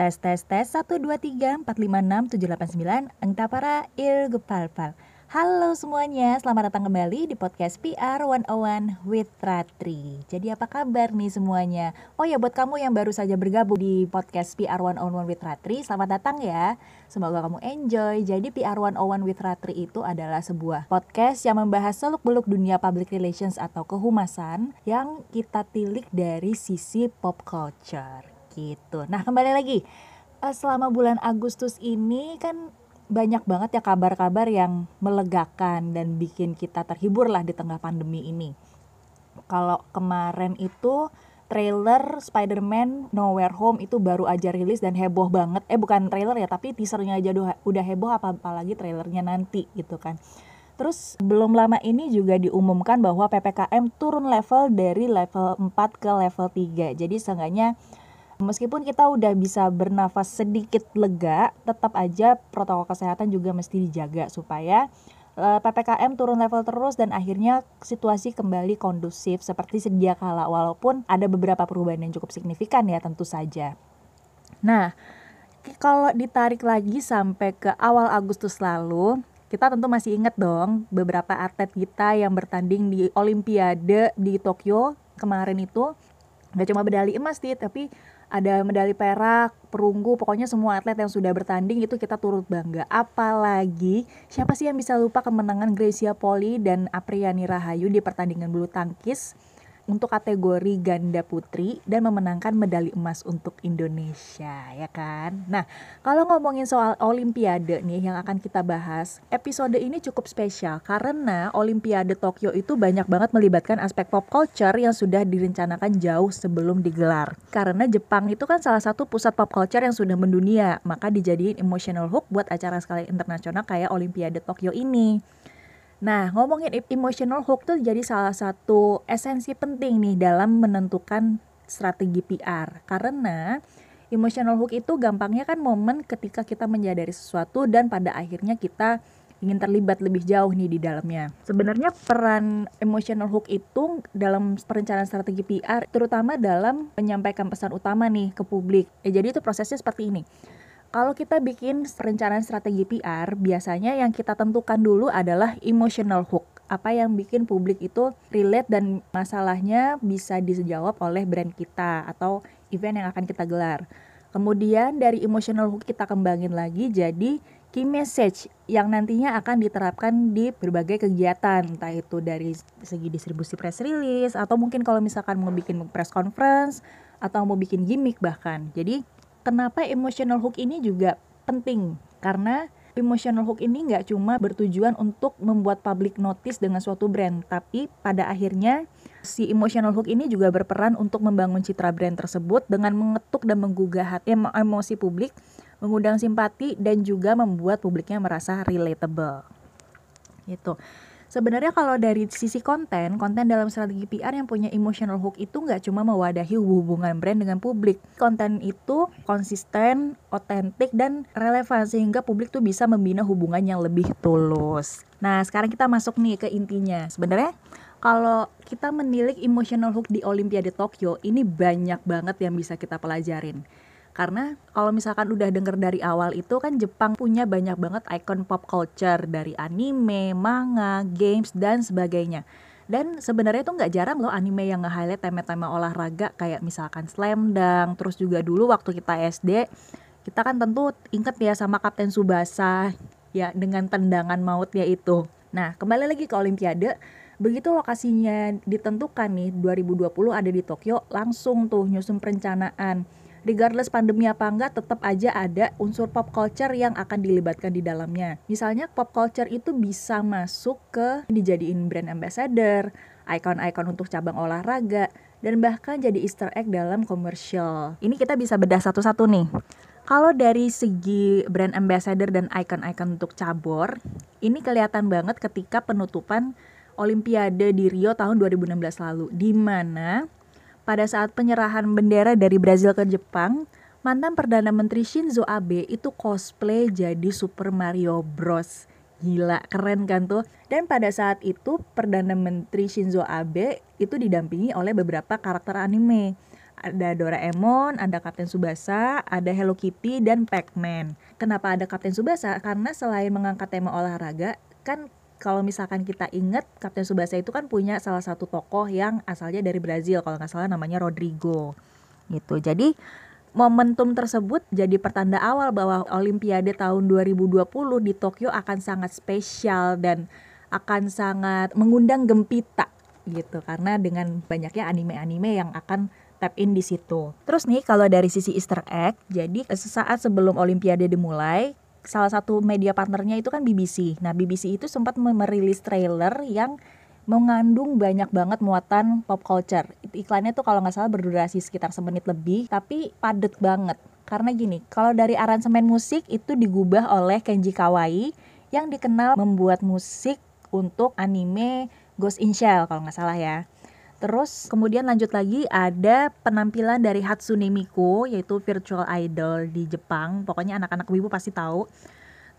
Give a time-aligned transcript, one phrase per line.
[0.00, 0.64] Tes tes tes.
[0.64, 4.96] 1 2 3 4 5 6 7 8 9 Engta para irgepalpal.
[5.28, 10.24] Halo semuanya, selamat datang kembali di podcast PR 101 with Ratri.
[10.24, 11.92] Jadi apa kabar nih semuanya?
[12.16, 16.16] Oh ya buat kamu yang baru saja bergabung di podcast PR 101 with Ratri Selamat
[16.16, 16.80] datang ya.
[17.12, 18.24] Semoga kamu enjoy.
[18.24, 23.60] Jadi PR 101 with Ratri itu adalah sebuah podcast yang membahas seluk-beluk dunia public relations
[23.60, 29.06] atau kehumasan Yang kita tilik dari sisi pop culture gitu.
[29.06, 29.86] Nah kembali lagi
[30.42, 32.72] uh, selama bulan Agustus ini kan
[33.10, 38.54] banyak banget ya kabar-kabar yang melegakan dan bikin kita terhibur lah di tengah pandemi ini.
[39.50, 41.10] Kalau kemarin itu
[41.50, 45.66] trailer Spider-Man Nowhere Home itu baru aja rilis dan heboh banget.
[45.66, 47.34] Eh bukan trailer ya, tapi teasernya aja
[47.66, 50.14] udah heboh apa apalagi trailernya nanti gitu kan.
[50.78, 56.46] Terus belum lama ini juga diumumkan bahwa PPKM turun level dari level 4 ke level
[56.48, 56.96] 3.
[56.96, 57.76] Jadi seenggaknya
[58.40, 64.88] Meskipun kita udah bisa bernafas sedikit lega, tetap aja protokol kesehatan juga mesti dijaga supaya
[65.36, 71.28] eh, PPKM turun level terus dan akhirnya situasi kembali kondusif seperti sedia kala walaupun ada
[71.28, 73.76] beberapa perubahan yang cukup signifikan ya tentu saja.
[74.64, 74.96] Nah,
[75.76, 79.20] kalau ditarik lagi sampai ke awal Agustus lalu,
[79.52, 85.58] kita tentu masih ingat dong beberapa atlet kita yang bertanding di Olimpiade di Tokyo kemarin
[85.60, 85.92] itu
[86.54, 87.90] nggak cuma medali emas sih tapi
[88.30, 92.86] ada medali perak, perunggu, pokoknya semua atlet yang sudah bertanding itu kita turut bangga.
[92.86, 98.70] Apalagi siapa sih yang bisa lupa kemenangan Gracia Poli dan Apriani Rahayu di pertandingan bulu
[98.70, 99.34] tangkis
[99.90, 105.42] untuk kategori ganda putri dan memenangkan medali emas untuk Indonesia ya kan.
[105.50, 105.66] Nah,
[106.06, 112.14] kalau ngomongin soal olimpiade nih yang akan kita bahas, episode ini cukup spesial karena olimpiade
[112.14, 117.34] Tokyo itu banyak banget melibatkan aspek pop culture yang sudah direncanakan jauh sebelum digelar.
[117.50, 122.06] Karena Jepang itu kan salah satu pusat pop culture yang sudah mendunia, maka dijadiin emotional
[122.06, 125.18] hook buat acara skala internasional kayak olimpiade Tokyo ini.
[126.00, 131.36] Nah, ngomongin emotional hook tuh jadi salah satu esensi penting nih dalam menentukan
[131.68, 132.80] strategi PR.
[132.88, 133.60] Karena
[134.08, 139.04] emotional hook itu gampangnya kan momen ketika kita menyadari sesuatu dan pada akhirnya kita
[139.44, 141.36] ingin terlibat lebih jauh nih di dalamnya.
[141.44, 148.32] Sebenarnya peran emotional hook itu dalam perencanaan strategi PR terutama dalam menyampaikan pesan utama nih
[148.32, 148.88] ke publik.
[149.04, 150.24] Eh, jadi itu prosesnya seperti ini
[150.90, 156.42] kalau kita bikin perencanaan strategi PR, biasanya yang kita tentukan dulu adalah emotional hook.
[156.66, 162.42] Apa yang bikin publik itu relate dan masalahnya bisa dijawab oleh brand kita atau
[162.74, 163.86] event yang akan kita gelar.
[164.34, 167.38] Kemudian dari emotional hook kita kembangin lagi jadi
[167.70, 173.78] key message yang nantinya akan diterapkan di berbagai kegiatan entah itu dari segi distribusi press
[173.78, 176.82] release atau mungkin kalau misalkan mau bikin press conference
[177.22, 178.70] atau mau bikin gimmick bahkan.
[178.74, 179.02] Jadi
[179.42, 181.16] kenapa emotional hook ini juga
[181.48, 182.68] penting karena
[182.98, 188.26] emotional hook ini nggak cuma bertujuan untuk membuat public notice dengan suatu brand, tapi pada
[188.26, 188.86] akhirnya
[189.22, 194.18] si emotional hook ini juga berperan untuk membangun citra brand tersebut dengan mengetuk dan menggugah
[194.18, 195.30] hati emosi publik,
[195.78, 199.46] mengundang simpati dan juga membuat publiknya merasa relatable.
[200.44, 200.74] Gitu.
[201.30, 205.86] Sebenarnya kalau dari sisi konten, konten dalam strategi PR yang punya emotional hook itu nggak
[205.86, 208.02] cuma mewadahi hubungan brand dengan publik.
[208.18, 215.06] Konten itu konsisten, otentik, dan relevan sehingga publik tuh bisa membina hubungan yang lebih tulus.
[215.22, 217.06] Nah, sekarang kita masuk nih ke intinya.
[217.06, 217.54] Sebenarnya
[218.02, 223.62] kalau kita menilik emotional hook di Olimpiade Tokyo, ini banyak banget yang bisa kita pelajarin
[224.20, 228.68] karena kalau misalkan udah denger dari awal itu kan Jepang punya banyak banget ikon pop
[228.68, 232.44] culture dari anime, manga, games dan sebagainya.
[232.84, 237.96] Dan sebenarnya itu nggak jarang loh anime yang nge-highlight tema-tema olahraga kayak misalkan Slam Dunk,
[237.96, 239.64] terus juga dulu waktu kita SD
[240.28, 242.92] kita kan tentu inget ya sama Kapten Subasa
[243.32, 245.24] ya dengan tendangan mautnya itu.
[245.48, 247.00] Nah, kembali lagi ke Olimpiade,
[247.40, 253.08] begitu lokasinya ditentukan nih 2020 ada di Tokyo, langsung tuh nyusun perencanaan
[253.44, 258.40] regardless pandemi apa enggak tetap aja ada unsur pop culture yang akan dilibatkan di dalamnya.
[258.46, 262.92] Misalnya pop culture itu bisa masuk ke dijadiin brand ambassador,
[263.28, 265.08] icon-icon untuk cabang olahraga,
[265.40, 267.96] dan bahkan jadi easter egg dalam komersial.
[268.04, 269.46] Ini kita bisa bedah satu-satu nih.
[270.08, 273.94] Kalau dari segi brand ambassador dan icon-icon untuk cabur,
[274.42, 276.56] ini kelihatan banget ketika penutupan
[276.98, 280.28] Olimpiade di Rio tahun 2016 lalu, di mana
[280.90, 283.70] pada saat penyerahan bendera dari Brazil ke Jepang,
[284.02, 288.90] mantan Perdana Menteri Shinzo Abe itu cosplay jadi Super Mario Bros.
[289.22, 290.42] Gila, keren kan tuh?
[290.66, 296.34] Dan pada saat itu Perdana Menteri Shinzo Abe itu didampingi oleh beberapa karakter anime.
[296.74, 301.14] Ada Doraemon, ada Kapten Subasa, ada Hello Kitty, dan Pac-Man.
[301.38, 302.58] Kenapa ada Kapten Subasa?
[302.58, 305.06] Karena selain mengangkat tema olahraga, kan
[305.40, 309.80] kalau misalkan kita ingat Kapten Subasa itu kan punya salah satu tokoh yang asalnya dari
[309.80, 311.72] Brazil kalau nggak salah namanya Rodrigo
[312.28, 312.92] gitu jadi
[313.56, 317.66] momentum tersebut jadi pertanda awal bahwa Olimpiade tahun 2020
[318.04, 320.30] di Tokyo akan sangat spesial dan
[320.70, 322.86] akan sangat mengundang gempita
[323.26, 327.36] gitu karena dengan banyaknya anime-anime yang akan tap in di situ.
[327.44, 332.96] Terus nih kalau dari sisi Easter egg, jadi sesaat sebelum Olimpiade dimulai, salah satu media
[332.96, 334.16] partnernya itu kan BBC.
[334.24, 336.80] Nah, BBC itu sempat merilis trailer yang
[337.28, 339.86] mengandung banyak banget muatan pop culture.
[340.10, 344.00] Iklannya tuh kalau nggak salah berdurasi sekitar semenit lebih, tapi padet banget.
[344.26, 348.34] Karena gini, kalau dari aransemen musik itu digubah oleh Kenji Kawai
[348.70, 350.38] yang dikenal membuat musik
[350.70, 353.66] untuk anime Ghost in Shell kalau nggak salah ya.
[354.20, 360.44] Terus kemudian lanjut lagi ada penampilan dari Hatsune Miku yaitu virtual idol di Jepang.
[360.44, 361.88] Pokoknya anak-anak wibu pasti tahu.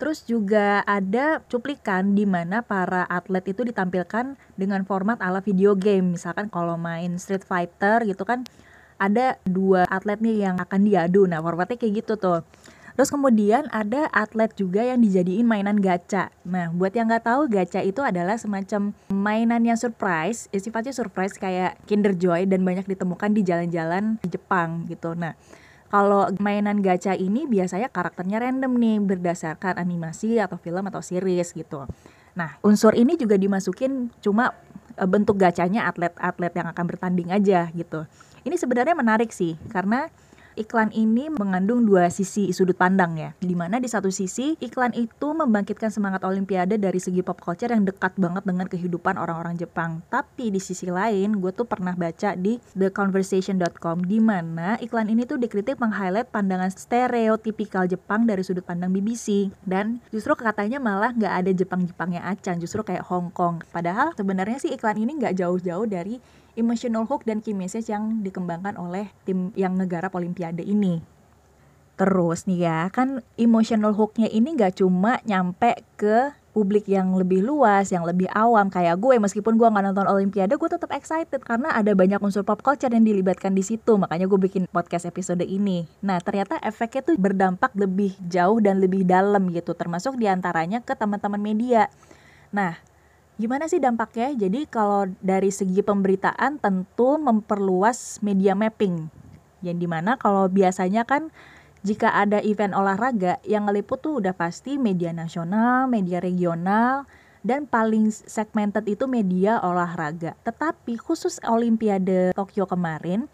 [0.02, 6.18] Terus juga ada cuplikan di mana para atlet itu ditampilkan dengan format ala video game.
[6.18, 8.42] Misalkan kalau main Street Fighter gitu kan
[8.98, 11.30] ada dua atlet nih yang akan diadu.
[11.30, 12.42] Nah, formatnya kayak gitu tuh.
[12.96, 16.30] Terus kemudian ada atlet juga yang dijadiin mainan gacha.
[16.44, 21.36] Nah, buat yang nggak tahu, gacha itu adalah semacam mainan yang surprise, ya sifatnya surprise
[21.40, 25.16] kayak Kinder Joy dan banyak ditemukan di jalan-jalan di Jepang gitu.
[25.16, 25.36] Nah,
[25.92, 31.84] kalau mainan gacha ini biasanya karakternya random nih berdasarkan animasi atau film atau series gitu.
[32.32, 34.56] Nah, unsur ini juga dimasukin cuma
[34.96, 38.08] e, bentuk gacanya atlet-atlet yang akan bertanding aja gitu.
[38.48, 40.08] Ini sebenarnya menarik sih karena
[40.60, 43.30] iklan ini mengandung dua sisi sudut pandang ya.
[43.40, 47.88] Di mana di satu sisi iklan itu membangkitkan semangat olimpiade dari segi pop culture yang
[47.88, 50.04] dekat banget dengan kehidupan orang-orang Jepang.
[50.12, 55.40] Tapi di sisi lain gue tuh pernah baca di theconversation.com di mana iklan ini tuh
[55.40, 59.52] dikritik meng-highlight pandangan stereotipikal Jepang dari sudut pandang BBC.
[59.64, 63.64] Dan justru katanya malah nggak ada Jepang-Jepangnya acan, justru kayak Hong Kong.
[63.70, 66.20] Padahal sebenarnya sih iklan ini nggak jauh-jauh dari
[66.56, 71.04] emotional hook dan key message yang dikembangkan oleh tim yang ngegarap olimpiade ini.
[72.00, 77.90] Terus nih ya, kan emotional hooknya ini gak cuma nyampe ke publik yang lebih luas,
[77.90, 79.16] yang lebih awam kayak gue.
[79.18, 83.08] Meskipun gue nggak nonton Olimpiade, gue tetap excited karena ada banyak unsur pop culture yang
[83.08, 83.96] dilibatkan di situ.
[83.96, 85.88] Makanya gue bikin podcast episode ini.
[86.04, 90.94] Nah ternyata efeknya tuh berdampak lebih jauh dan lebih dalam gitu, termasuk di antaranya ke
[90.94, 91.88] teman-teman media.
[92.52, 92.76] Nah
[93.42, 94.38] Gimana sih dampaknya?
[94.38, 99.10] Jadi kalau dari segi pemberitaan tentu memperluas media mapping.
[99.66, 101.34] Yang di mana kalau biasanya kan
[101.82, 107.10] jika ada event olahraga yang ngeliput tuh udah pasti media nasional, media regional,
[107.42, 110.38] dan paling segmented itu media olahraga.
[110.46, 113.26] Tetapi khusus Olimpiade Tokyo kemarin,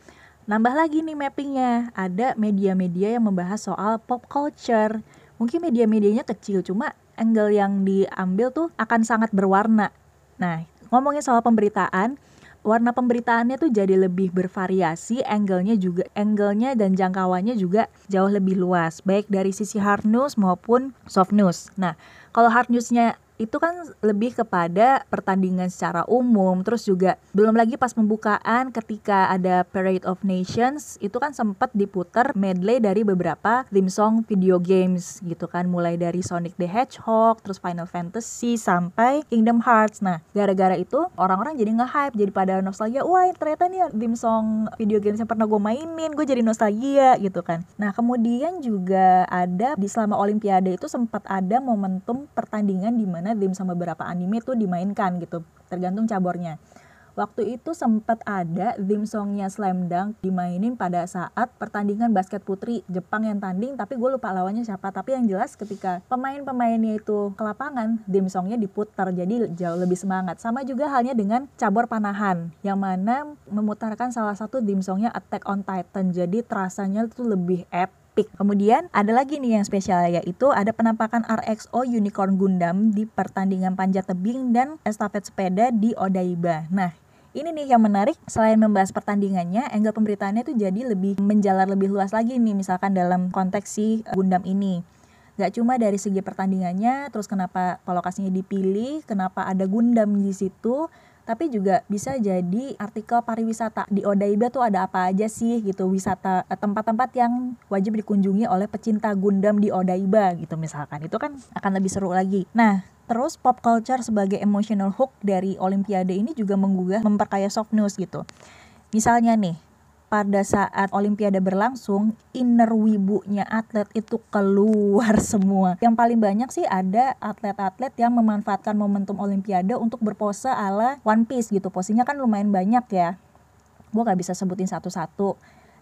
[0.47, 1.91] nambah lagi nih mappingnya.
[1.91, 5.03] Ada media-media yang membahas soal pop culture.
[5.35, 9.91] Mungkin media-medianya kecil, cuma angle yang diambil tuh akan sangat berwarna.
[10.37, 12.15] Nah, ngomongin soal pemberitaan,
[12.61, 19.01] warna pemberitaannya tuh jadi lebih bervariasi, angle-nya juga angle-nya dan jangkauannya juga jauh lebih luas,
[19.03, 21.73] baik dari sisi hard news maupun soft news.
[21.75, 21.97] Nah,
[22.31, 27.93] kalau hard news-nya itu kan lebih kepada pertandingan secara umum terus juga belum lagi pas
[27.93, 34.25] pembukaan ketika ada Parade of Nations itu kan sempat diputar medley dari beberapa theme song
[34.25, 35.69] video games gitu kan.
[35.69, 40.01] Mulai dari Sonic the Hedgehog terus Final Fantasy sampai Kingdom Hearts.
[40.01, 44.97] Nah gara-gara itu orang-orang jadi nge-hype jadi pada nostalgia wah ternyata nih theme song video
[44.97, 47.61] games yang pernah gue mainin gue jadi nostalgia gitu kan.
[47.77, 53.35] Nah kemudian juga ada di selama Olimpiade itu sempat ada momentum pertandingan di mana mana
[53.35, 56.55] theme sama beberapa anime tuh dimainkan gitu tergantung cabornya.
[57.17, 63.25] Waktu itu sempat ada theme songnya Slam Dunk dimainin pada saat pertandingan basket putri Jepang
[63.25, 64.93] yang tanding tapi gue lupa lawannya siapa.
[64.93, 70.37] Tapi yang jelas ketika pemain-pemainnya itu ke lapangan theme songnya diputar jadi jauh lebih semangat.
[70.37, 75.65] Sama juga halnya dengan cabur panahan yang mana memutarkan salah satu theme songnya Attack on
[75.65, 76.13] Titan.
[76.13, 78.33] Jadi terasanya itu lebih epic Epic.
[78.33, 84.09] Kemudian ada lagi nih yang spesial yaitu ada penampakan RXO Unicorn Gundam di pertandingan panjat
[84.09, 86.65] tebing dan estafet sepeda di Odaiba.
[86.73, 86.97] Nah,
[87.37, 92.09] ini nih yang menarik selain membahas pertandingannya, angle pemberitaannya tuh jadi lebih menjalar lebih luas
[92.09, 94.81] lagi nih misalkan dalam konteks si Gundam ini.
[95.37, 100.89] Gak cuma dari segi pertandingannya, terus kenapa lokasinya dipilih, kenapa ada Gundam di situ,
[101.27, 106.47] tapi juga bisa jadi artikel pariwisata di Odaiba tuh ada apa aja sih gitu wisata
[106.47, 111.71] eh, tempat-tempat yang wajib dikunjungi oleh pecinta Gundam di Odaiba gitu misalkan itu kan akan
[111.75, 116.99] lebih seru lagi nah Terus pop culture sebagai emotional hook dari Olimpiade ini juga menggugah
[117.07, 118.27] memperkaya soft news gitu.
[118.91, 119.55] Misalnya nih,
[120.07, 125.75] pada saat olimpiade berlangsung inner wibunya atlet itu keluar semua.
[125.83, 131.51] Yang paling banyak sih ada atlet-atlet yang memanfaatkan momentum olimpiade untuk berpose ala one piece
[131.51, 131.67] gitu.
[131.67, 133.19] Posenya kan lumayan banyak ya.
[133.91, 135.35] Gue gak bisa sebutin satu-satu.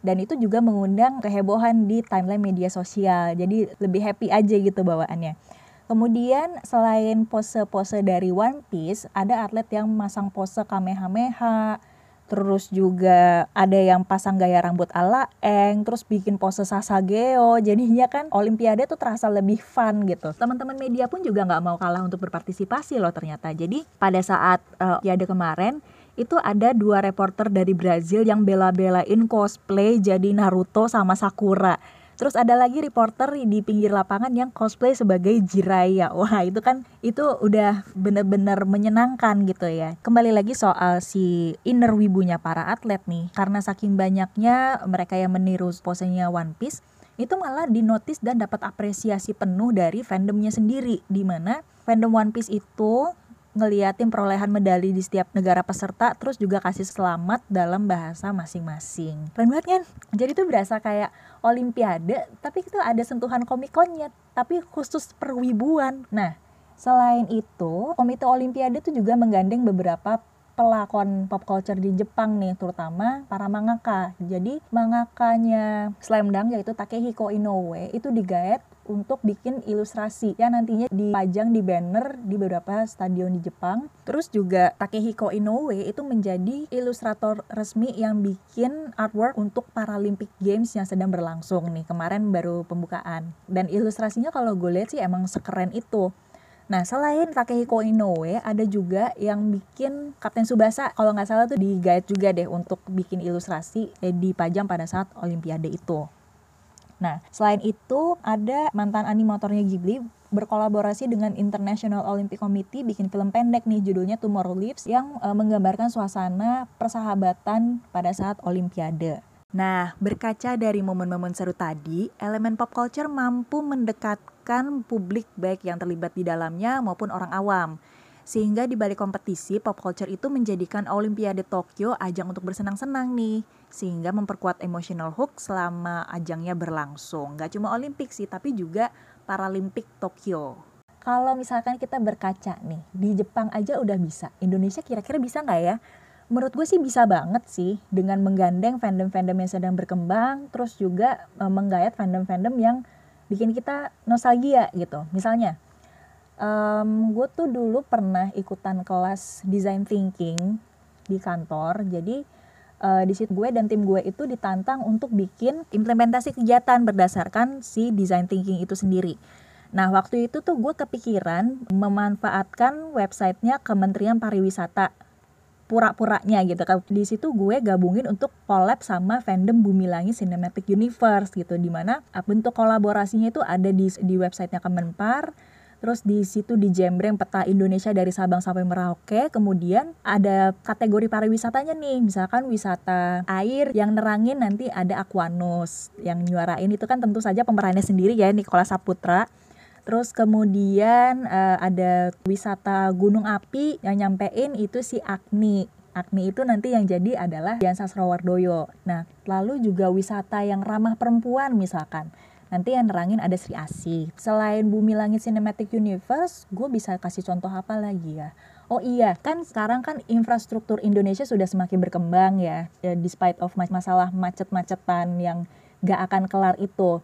[0.05, 3.33] Dan itu juga mengundang kehebohan di timeline media sosial.
[3.33, 5.37] Jadi lebih happy aja gitu bawaannya.
[5.85, 11.77] Kemudian selain pose-pose dari One Piece, ada atlet yang masang pose Kamehameha,
[12.25, 17.61] terus juga ada yang pasang gaya rambut ala Eng, terus bikin pose Sasageo.
[17.61, 20.33] Jadinya kan Olimpiade tuh terasa lebih fun gitu.
[20.33, 23.53] Teman-teman media pun juga nggak mau kalah untuk berpartisipasi loh ternyata.
[23.53, 25.79] Jadi pada saat uh, Olimpiade kemarin
[26.15, 31.75] itu ada dua reporter dari Brazil yang bela-belain cosplay jadi Naruto sama Sakura
[32.15, 36.15] Terus ada lagi reporter di pinggir lapangan yang cosplay sebagai Jiraiya.
[36.15, 39.99] Wah, itu kan itu udah bener-bener menyenangkan gitu ya.
[39.99, 43.27] Kembali lagi soal si inner wibunya para atlet nih.
[43.35, 46.79] Karena saking banyaknya mereka yang meniru posenya One Piece,
[47.19, 51.03] itu malah dinotis dan dapat apresiasi penuh dari fandomnya sendiri.
[51.11, 53.11] Di mana fandom One Piece itu
[53.55, 59.31] ngeliatin perolehan medali di setiap negara peserta terus juga kasih selamat dalam bahasa masing-masing.
[59.31, 59.81] Keren banget kan
[60.11, 61.09] jadi tuh berasa kayak
[61.39, 66.03] olimpiade tapi itu ada sentuhan komikonnya tapi khusus perwibuan.
[66.11, 66.35] Nah
[66.75, 70.19] selain itu komite olimpiade tuh juga menggandeng beberapa
[70.55, 74.15] pelakon pop culture di Jepang nih terutama para mangaka.
[74.19, 81.51] Jadi mangakanya Slam Dunk yaitu Takehiko Inoue itu digaet untuk bikin ilustrasi yang nantinya dipajang
[81.51, 83.89] di banner di beberapa stadion di Jepang.
[84.05, 90.85] Terus juga Takehiko Inoue itu menjadi ilustrator resmi yang bikin artwork untuk Paralympic Games yang
[90.85, 91.85] sedang berlangsung nih.
[91.85, 93.33] Kemarin baru pembukaan.
[93.49, 96.13] Dan ilustrasinya kalau gue lihat sih emang sekeren itu.
[96.65, 101.77] Nah, selain Takehiko Inoue, ada juga yang bikin Kapten Subasa, kalau nggak salah tuh di
[101.77, 106.09] guide juga deh untuk bikin ilustrasi eh, dipajang pada saat Olimpiade itu.
[106.99, 109.99] Nah, selain itu ada mantan animatornya Ghibli
[110.35, 115.87] berkolaborasi dengan International Olympic Committee bikin film pendek nih judulnya Tomorrow Lives yang e, menggambarkan
[115.87, 119.23] suasana persahabatan pada saat Olimpiade.
[119.55, 126.11] Nah, berkaca dari momen-momen seru tadi, elemen pop culture mampu mendekatkan publik baik yang terlibat
[126.11, 127.69] di dalamnya maupun orang awam.
[128.25, 133.45] Sehingga di balik kompetisi, pop culture itu menjadikan Olimpiade Tokyo ajang untuk bersenang-senang nih.
[133.69, 137.37] Sehingga memperkuat emotional hook selama ajangnya berlangsung.
[137.37, 138.89] Gak cuma Olimpik sih, tapi juga
[139.29, 140.57] Paralimpik Tokyo.
[141.05, 144.33] Kalau misalkan kita berkaca nih, di Jepang aja udah bisa.
[144.41, 145.77] Indonesia kira-kira bisa nggak ya?
[146.33, 151.45] Menurut gue sih bisa banget sih dengan menggandeng fandom-fandom yang sedang berkembang, terus juga e,
[151.45, 152.81] menggayat fandom-fandom yang
[153.29, 155.05] bikin kita nostalgia gitu.
[155.13, 155.61] Misalnya,
[156.39, 160.59] um, gue tuh dulu pernah ikutan kelas design thinking
[161.05, 161.85] di kantor.
[161.87, 162.25] Jadi
[162.81, 167.91] uh, di situ gue dan tim gue itu ditantang untuk bikin implementasi kegiatan berdasarkan si
[167.91, 169.15] design thinking itu sendiri.
[169.75, 174.95] Nah waktu itu tuh gue kepikiran memanfaatkan websitenya Kementerian Pariwisata
[175.65, 176.61] pura-puranya gitu.
[176.61, 181.73] Kan di situ gue gabungin untuk collab sama fandom Bumi Langit Cinematic Universe gitu di
[181.73, 185.33] mana bentuk kolaborasinya itu ada di di websitenya Kemenpar
[185.85, 189.29] Terus di situ di Jembreng peta Indonesia dari Sabang sampai Merauke.
[189.29, 196.73] Kemudian ada kategori pariwisatanya nih, misalkan wisata air yang nerangin nanti ada Aquanus yang nyuarain
[196.73, 199.29] itu kan tentu saja pemerannya sendiri ya Nikola Saputra.
[199.85, 205.69] Terus kemudian uh, ada wisata gunung api yang nyampein itu si Agni.
[205.93, 208.73] Agni itu nanti yang jadi adalah Dian Sastrowardoyo.
[208.89, 212.09] Nah, lalu juga wisata yang ramah perempuan misalkan
[212.53, 214.13] Nanti yang nerangin ada Sri Asih.
[214.13, 218.37] Selain Bumi Langit Cinematic Universe, gue bisa kasih contoh apa lagi ya?
[218.69, 224.13] Oh iya, kan sekarang kan infrastruktur Indonesia sudah semakin berkembang ya, ya despite of masalah
[224.13, 225.49] macet-macetan yang
[225.81, 227.01] gak akan kelar itu.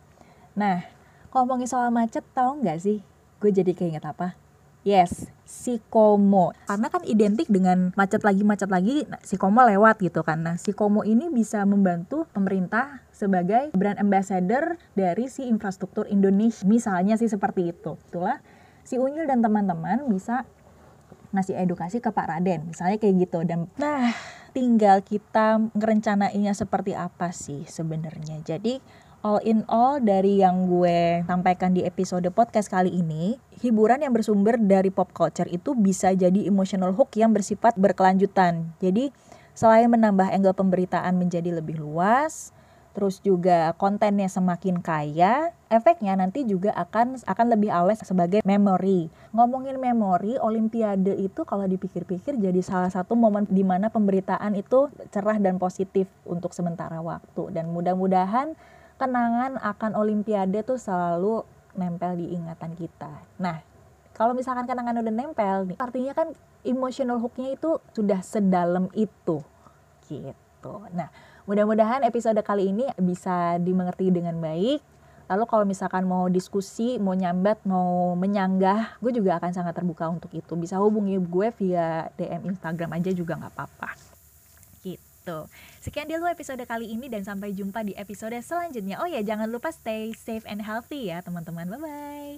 [0.54, 0.86] Nah,
[1.34, 3.00] ngomongin soal macet, tau nggak sih?
[3.42, 4.38] Gue jadi keinget apa?
[4.82, 6.58] Yes, si Komo.
[6.66, 10.42] Karena kan identik dengan macet lagi macet lagi, nah, si Komo lewat gitu kan.
[10.42, 16.66] Nah, si Komo ini bisa membantu pemerintah sebagai brand ambassador dari si infrastruktur Indonesia.
[16.66, 17.94] Misalnya sih seperti itu.
[18.10, 18.42] Itulah
[18.82, 20.50] si Unyil dan teman-teman bisa
[21.30, 22.74] ngasih edukasi ke Pak Raden.
[22.74, 23.46] Misalnya kayak gitu.
[23.46, 24.18] Dan nah,
[24.58, 28.42] tinggal kita ngerencanainnya seperti apa sih sebenarnya.
[28.42, 28.82] Jadi
[29.22, 34.58] all in all dari yang gue sampaikan di episode podcast kali ini, hiburan yang bersumber
[34.58, 38.74] dari pop culture itu bisa jadi emotional hook yang bersifat berkelanjutan.
[38.82, 39.13] Jadi
[39.54, 42.50] selain menambah angle pemberitaan menjadi lebih luas,
[42.98, 49.13] terus juga kontennya semakin kaya, efeknya nanti juga akan akan lebih awet sebagai memori.
[49.38, 55.38] Ngomongin memori, Olimpiade itu kalau dipikir-pikir jadi salah satu momen di mana pemberitaan itu cerah
[55.38, 58.58] dan positif untuk sementara waktu dan mudah-mudahan
[59.01, 61.41] kenangan akan Olimpiade tuh selalu
[61.74, 63.10] nempel di ingatan kita.
[63.41, 63.58] Nah,
[64.13, 66.29] kalau misalkan kenangan udah nempel nih, artinya kan
[66.62, 69.41] emotional hooknya itu sudah sedalam itu
[70.05, 70.75] gitu.
[70.93, 71.10] Nah,
[71.50, 74.84] mudah-mudahan episode kali ini bisa dimengerti dengan baik.
[75.31, 80.27] Lalu kalau misalkan mau diskusi, mau nyambat, mau menyanggah, gue juga akan sangat terbuka untuk
[80.36, 80.53] itu.
[80.60, 84.11] Bisa hubungi gue via DM Instagram aja juga nggak apa-apa.
[85.22, 85.46] Gitu.
[85.86, 88.98] Sekian dulu episode kali ini dan sampai jumpa di episode selanjutnya.
[88.98, 91.70] Oh ya, jangan lupa stay safe and healthy ya teman-teman.
[91.70, 92.32] Bye-bye.